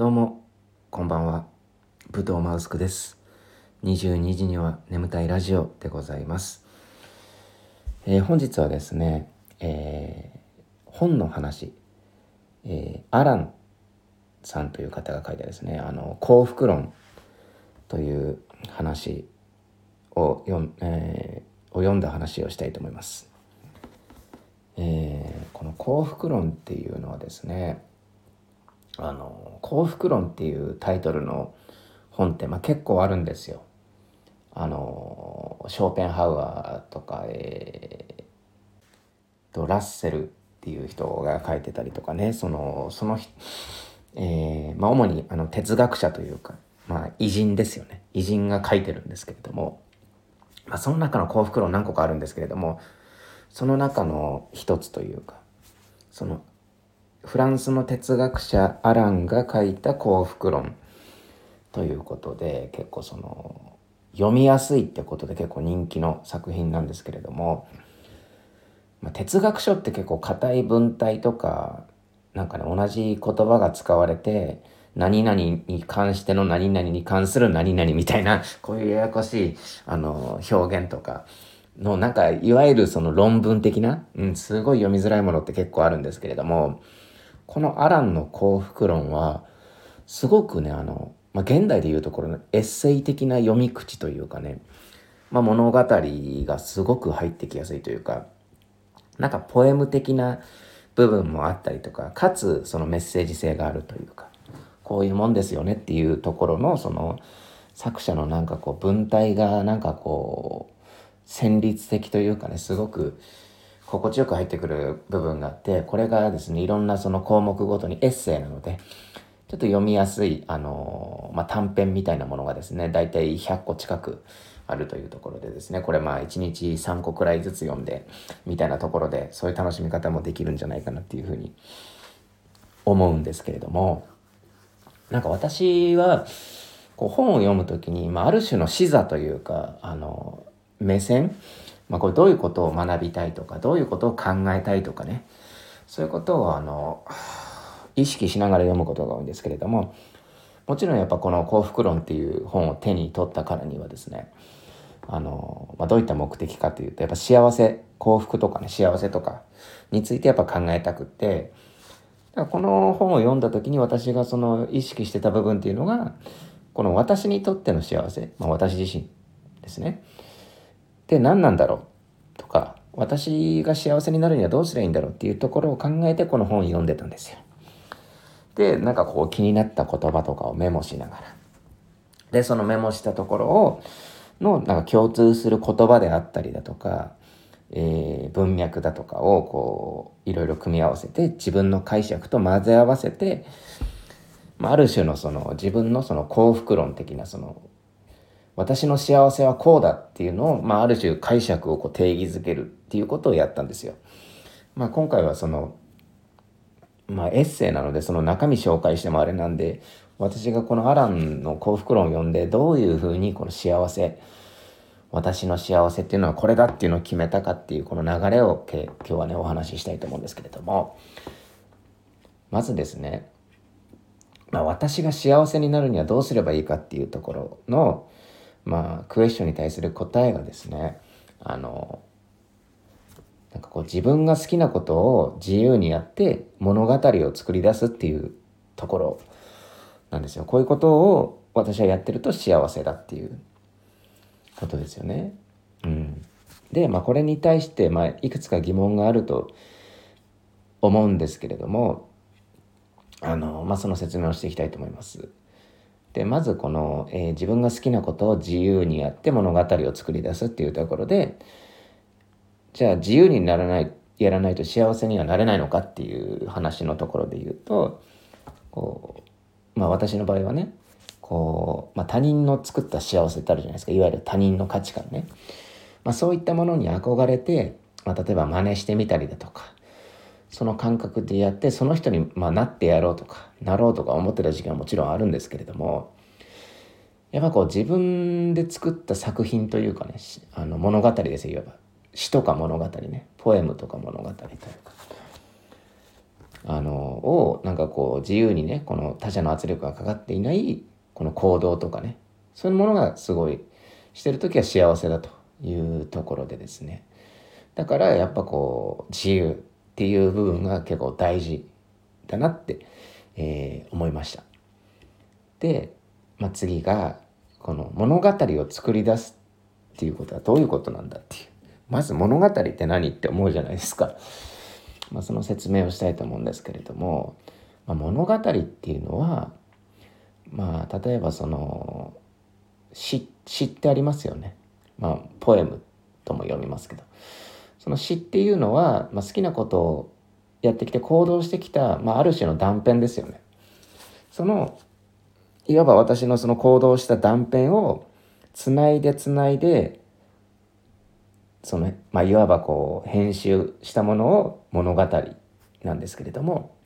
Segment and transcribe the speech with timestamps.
[0.00, 0.42] どうも、
[0.88, 1.44] こんばんは。
[2.10, 3.18] 武藤マウスクです。
[3.84, 6.64] 22時には眠たいラジオでございます。
[8.06, 10.38] えー本日はですね、えー
[10.86, 11.74] 本の話、
[12.64, 13.52] えーアラン
[14.42, 16.94] さんという方が書いたですね、あの、幸福論
[17.86, 18.38] という
[18.70, 19.28] 話
[20.16, 23.28] を読,、えーを読んだ話をしたいと思います。
[24.78, 27.84] えーこの幸福論っていうのはですね、
[29.00, 31.54] あの幸福論っていうタイトルの
[32.10, 33.62] 本って、まあ、結構あるんですよ。
[34.54, 38.20] あのショーペンハウアーとか、えー
[39.52, 40.30] とラッセルっ
[40.60, 42.32] ていう人が書いてたりとかね。
[42.32, 43.18] そのその
[44.16, 46.54] えーまあ、主にあの哲学者というか、
[46.88, 48.02] まあ、偉人ですよね。
[48.12, 49.80] 偉人が書いてるんですけれども、
[50.66, 52.80] まあ、その中の幸福論何個かあるんですけれども
[53.50, 55.36] その中の一つというか
[56.10, 56.42] その
[57.24, 60.74] フランスの哲学者アランが書いた幸福論
[61.72, 63.76] ということで結構その
[64.12, 67.68] 読みやすいってことで結構人気の作品なんですけれども、
[69.00, 71.84] まあ、哲学書って結構硬い文体とか
[72.34, 74.62] なんかね同じ言葉が使われて
[74.96, 81.24] 何々に関しての何々に関する何々みたいな こういうややこしいあの表現とか
[81.78, 86.80] のなんかいわゆるその論文的な、うん、すごい読みづらいものって結構あるんですけれども
[87.50, 89.42] このアランの幸福論は
[90.06, 94.60] すごくねあの、まあ、現代でいうところのエッセイ的な読み口というかね、
[95.32, 98.26] まあ、物語がすごく入ってきやすいというか
[99.18, 100.38] なんかポエム的な
[100.94, 104.28] 部分もあったりとかかつそのメッセージ性があるというか
[104.84, 107.18] こういうもんですよねっていうところのその
[107.74, 113.18] 作者のなんかこう文体がなんかこう旋律的というかねすごく
[113.90, 118.78] 心地よく入ってくる部分があってこれがですねいろんなその項目ごとにエッセイなので
[119.48, 124.22] ちょっと読みやすいあの、まあ、短編みたいなものがですね大体100個近く
[124.68, 128.06] あるというところでですねこれまあ1日3個くらいずつ読んで
[128.46, 131.52] みたいなところでそういう楽しみ方もできるんじゃないかなっていうふうに
[132.84, 134.06] 思うんですけれども
[135.10, 136.26] なんか私は
[136.94, 140.44] こう本を読む時に、まあ、ある種の視座というかあの
[140.78, 141.36] 目線、
[141.90, 145.26] まあ、これどういうことを学びたいとかどういうことを考えたいとかね
[145.86, 147.04] そういうことをあの
[147.96, 149.94] 意識しながら読むことが多いんですけれども
[150.68, 154.32] もちろんやっぱこの「幸福論」っていう本を手に取ったからにはですね
[155.08, 159.42] あの、まあ、どういった目的かというとやっぱ幸せ幸福とかね幸せとか
[159.90, 161.52] についてやっぱ考えたくって
[162.34, 166.14] だからこの本を読んだ時に私がその意識してた部分っていうのが
[166.72, 169.10] この私にとっての幸せ、まあ、私自身
[169.60, 170.04] ですね。
[171.10, 171.86] で何なんだろ
[172.36, 177.38] うとか私が幸せになるにはどうすればいいんだろうっていうところを考えてこの本を読んでたんですよ。
[178.54, 181.34] でなんかこう気になった言葉とかをメモしながら
[182.30, 183.82] でそのメモしたところを
[184.40, 187.12] のなんか共通する言葉であったりだとか、
[187.72, 193.44] えー文脈だとかをこういろいろ組み合わせて自分の解釈と混ぜ合わせて、
[194.58, 197.60] まあ、ある種のその自分のその幸福論的なその
[198.60, 203.94] 私の幸せはこうだっていうのを、まあ、ある種解釈をこう定義づけるっていうことをやったんですよ。
[204.74, 205.76] まあ、今回はその、
[207.08, 209.80] まあ、エッセイなのでその中身紹介してもあれなんで
[210.18, 214.20] 私がこのアランの幸福論を読んでどういうふうにこの幸せ
[215.10, 220.98] 私の幸せっていうのはこれだっていうのを決めたかっていうこの流れをけ今日はねお話ししたいと思うんですけれども
[222.50, 223.30] まずですね、
[224.50, 228.10] まあ、私が幸せになるにはどうすればいいかっていうところの
[228.64, 230.98] まあクエスチョンに対する答えがですね
[231.40, 232.00] あの
[233.52, 238.32] なんかこう自分が好きなことを自由にやって物語を作り出すっていう
[238.76, 239.20] ところ
[240.10, 240.44] なんですよ。
[240.44, 243.38] こういうことを私はやってると幸せだっていう
[244.56, 245.34] ことですよね。
[245.84, 246.24] うん、
[246.72, 249.50] で、まあ、これに対して、まあ、いくつか疑問があると
[250.80, 252.08] 思うんですけれども
[253.20, 255.28] あの、まあ、その説明をしていきたいと思います。
[256.12, 261.38] でまずこの、えー自分が好きなことを自由にやって物語を作り出すっていうところで
[262.72, 268.02] じゃあ自由にならないやらないと幸せにはなれないのかっていう話のところで言うと
[268.70, 269.22] こ
[269.76, 270.72] うまあ私の場合はね
[271.30, 273.92] こう、まあ、他人の作った幸せってあるじゃないですか。
[273.92, 275.26] いわゆる他人の価値観ね、
[276.02, 279.72] まあ、そういったものに憧れて、まあ、例えば真似してみたりだとか
[280.50, 286.12] その感覚でやってその人に、まあ、なってやろうとかなろうとか思ってた時期はもちろんあるんですけれども
[287.30, 290.16] やっぱこう自分で作った作品というかね
[290.52, 291.72] あの物語ですよいわば。
[292.12, 294.92] 詩とか物語ねポエムとか物語というか。
[296.66, 300.82] あのをなんかこう自由にねこの他者の圧力がかかっていない
[301.14, 302.18] この行動とかね
[302.54, 303.60] そういうものがすごい
[304.12, 305.30] してる時は幸せだと
[305.62, 307.04] いうところでですね。
[307.76, 309.64] だからやっぱこう自由。
[309.92, 311.68] っていう部分が結構大事
[312.26, 312.86] だなって、
[313.36, 314.42] えー、思いました。
[315.58, 315.94] で、
[316.38, 317.18] まあ、次が
[317.58, 319.36] この物語を作り出す
[319.94, 321.46] っていうことはどういうことなんだっていう
[321.90, 324.14] まず物語って何って思うじゃないですか。
[325.10, 327.36] まあ、その説明をしたいと思うんですけれども、
[327.86, 329.50] まあ、物語っていうのは
[330.52, 332.14] まあ例えばその
[332.92, 334.56] 詩詩ってありますよね。
[334.98, 335.82] まあポエム
[336.24, 337.02] とも読みますけど
[337.80, 340.14] その詩っていうのは、まあ、好きなことを
[340.60, 343.40] やってきて行動してきた、まあ、ある種の断片ですよね。
[344.30, 344.78] その
[345.66, 348.06] いわば私のその行動した断片を
[348.52, 349.98] つないでつないで
[351.62, 355.08] その、まあ、いわばこう編集したものを物語
[355.82, 356.76] なんですけれども、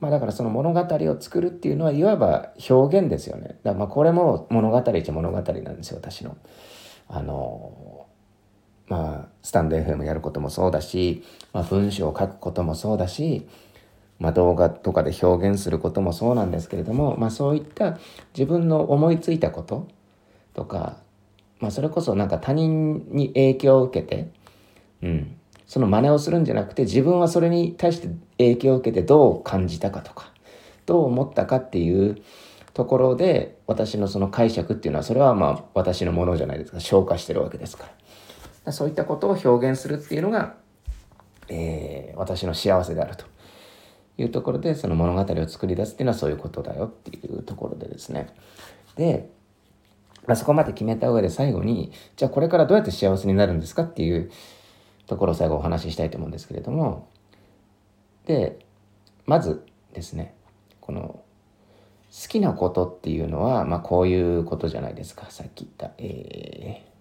[0.00, 3.58] まあ、だからその物語を作るっていうのはいわば表現ですよね。
[3.62, 6.38] だまあこれも物語一物語なんですよ私の。
[7.08, 8.06] あの
[8.88, 13.46] まあスタンド FM やることもそうだし、まあ、文章を書くこともそうだし、
[14.18, 17.98] まあ、動画とかで表現することもそうなんですけれども、まあ、そういった
[18.32, 19.88] 自分の思いついたこと
[20.54, 20.96] とか
[21.64, 24.30] まあ、それこそなんか他人に影響を受けて、
[25.02, 30.30] うん、その真似をするんじゃなくて自分はそれに対して影響を受けてどう感じたかとか
[30.84, 32.20] どう思ったかっていう
[32.74, 36.80] ところで私のその解釈っていうのはそれはまあ私のものじゃないですか。
[36.80, 37.90] 消化してるわけですから。
[38.72, 40.56] そういったことを表現するっていうのが、
[41.48, 43.26] えー、私の幸せであると。
[44.16, 48.28] いうところでその物語を作り出すっていうのはそういうことだよっていうところでですね。
[48.94, 49.28] で
[50.26, 54.30] まあ、そこまで決めた上で最後に、じゃあこれからどうやって幸せになるんですかっていう
[55.06, 57.08] ところを最後お話ししたいと思うんですけれども、
[58.26, 58.58] で、
[59.26, 60.34] まずですね、
[60.80, 61.22] この
[62.10, 65.26] 好きなことっていうのは、まあこういうことじゃないですか。
[65.30, 66.93] さっき言った、えー、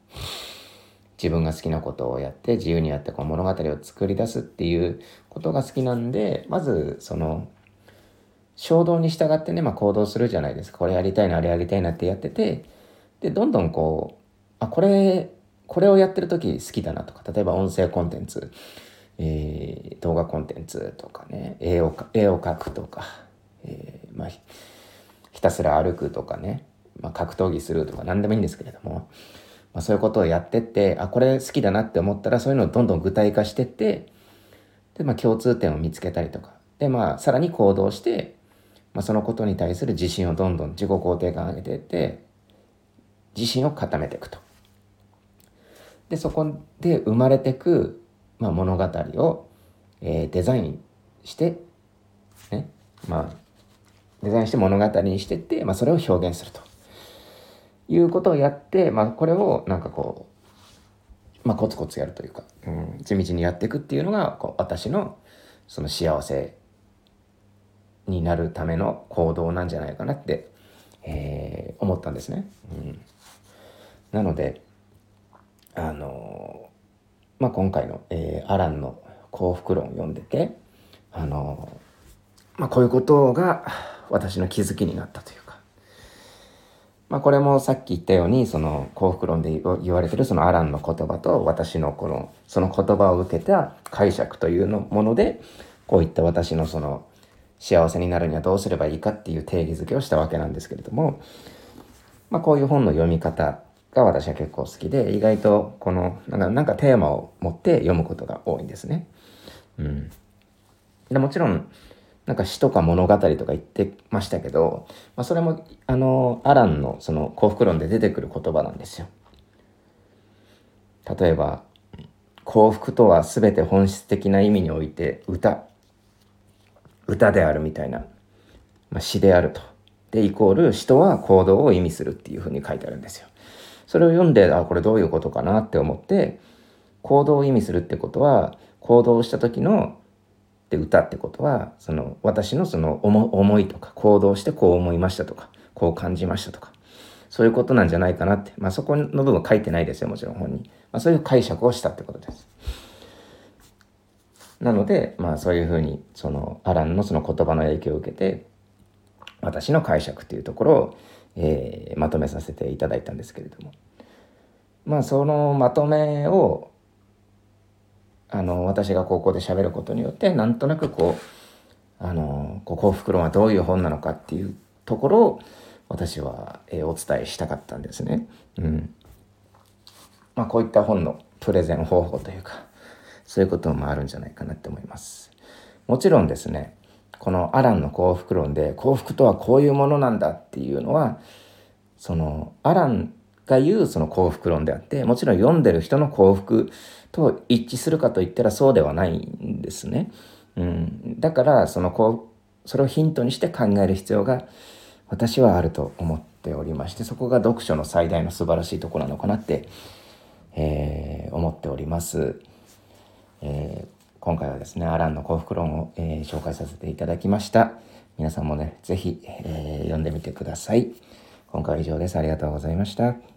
[1.23, 7.47] 自分が好きなことをやって自由にやってこう物語を作り出すっていうことが好きなんで、まずその
[8.57, 10.79] 衝動に従ってね、まあ行動するじゃないですか。
[10.79, 12.65] これやりたいな、あれやりたいなってやってて、
[13.21, 14.23] で、どんどんこう、
[14.59, 15.29] あ、これ、
[15.65, 18.51] これをやってる時好きだなとか、例えば音声コンテンツ、
[19.17, 23.05] えー、動画コンテンツとかね、絵を絵を描くとか、
[23.63, 24.29] えー、まあ、
[25.31, 26.65] ひたすら歩くとかね、
[26.99, 29.07] まあ、格闘技するとか何でもいいんですけれども、
[29.73, 34.07] まあ、そういうことをやってって、あ、これ好きだなって思ったらそういうのをどんどん具体化してって、
[34.95, 38.35] で、まあ、共通点を見つけたりとか、で、まあ、さらに行動して、
[38.93, 42.23] まあ、そのことに対する自信をどんどん自己肯定感上げてって、
[43.35, 44.37] 自信を固めていくと。
[46.09, 47.99] でそこで生まれてく、
[48.37, 49.47] まあ、物語を、
[50.01, 50.83] えー、デザイン
[51.23, 51.57] して、
[52.51, 52.69] ね
[53.07, 53.35] まあ、
[54.21, 56.61] デザインして物語にしてって、まあ、それを表現すると
[57.87, 60.27] いうことをやって、まあ、これをなんかこ
[61.43, 65.17] う、まあ、コツコツやるというか、うん、地道にやっていくっていうのがこう私の
[65.67, 66.55] その幸せ
[68.07, 70.51] になるための行動なんじゃないかなって、
[71.03, 72.47] えー、思ったんですね。
[72.71, 73.01] うん
[74.13, 74.61] なので、
[75.73, 76.69] あの
[77.39, 79.01] まあ、今回の、えー、アランの
[79.31, 80.55] 幸福論を読んでて、
[81.11, 81.67] あの
[82.57, 83.65] まあ、こういうことが
[84.11, 85.41] 私の気づきになったという、
[87.09, 95.41] まあ、これもさっき言ったようにその幸福論で言われてるそのアランの言葉と私のこのその言葉を受けた解釈というのもので
[95.85, 97.05] こういった私のその
[97.59, 101.21] 幸せになるにはどうすればいいかっていう定義づけをしたわけなんですけれども、
[102.29, 103.61] まあ、こういう本の読み方
[103.93, 109.07] が私は結構好きで、意外とこの、なんかなんかテーマを持って読むことが多いんですね。
[109.77, 110.11] うん。
[111.09, 111.67] でもちろん、
[112.25, 119.07] なんか詩とか物語とか言ってましたけど、まあ、それも、あの、アランのその幸福論で出てくる言葉なんですよ。
[121.19, 121.63] 例えば、
[122.45, 125.63] 幸福とは全て本質的な意味において歌、
[127.07, 128.05] 歌であるみたいな、
[128.89, 129.61] まあ、詩であると。
[130.11, 133.27] で、イコール詩とは行動を意味するっていうふうに書いてあるんですよ。
[133.87, 136.39] それを読んで、あ、これどういうことかなって思って、
[137.01, 139.97] 行動を意味するってことは、行動した時の、
[140.73, 146.73] で歌ってことは、その私のその思いとか、行動してこう思いましたとか、こう感じましたとか、
[147.29, 148.53] そういうことなんじゃないかなって。
[148.57, 150.69] まあそこの部分書いてないですよ、もちろん本に。
[150.91, 152.47] まあそういう解釈をしたってことです。
[154.59, 158.47] なので、まあそういうふうに、そのアランのその言葉の影響を受けて、
[159.41, 160.97] 私の解釈っていうところを、
[161.35, 163.71] えー、まとめさせていただいたんですけれども
[164.85, 166.71] まあそのまとめを
[168.33, 171.15] あの私が高校で喋ることによってなんとなくこ
[172.01, 175.39] うあのこう幸福論はどういう本なのかっていうところを
[175.87, 178.27] 私は、えー、お伝えしたかったんですね。
[178.57, 178.93] うん
[180.35, 182.65] まあ、こういった本のプレゼン方法というか
[183.23, 185.31] そういうこともあるんじゃないかなって思います。
[185.85, 186.75] もちろんですね
[187.19, 191.19] このアランの幸福論で幸福とはこういうものなんだっていうのは
[191.97, 193.13] そのアラン
[193.45, 196.71] が言うその幸福論であってもちろん読んでる人の幸福
[197.11, 200.11] と一致するかといったらそうではないんですね。
[200.55, 202.29] うん、だからそのこ
[202.65, 204.45] うそれをヒントにして考える必要が
[205.09, 209.67] 私はあると思っておりましてそこが読書の最大の素晴らしいところなのかなって、
[210.55, 212.39] えー、思っております。
[213.41, 213.87] えー、
[214.19, 217.73] 今回はですねアランの幸福論を、えー、紹介させていただきました。
[218.17, 220.91] 皆さんもね是非、えー、読んでみてください。
[221.51, 222.17] 今回は以上です。
[222.17, 223.32] ありがとうございました。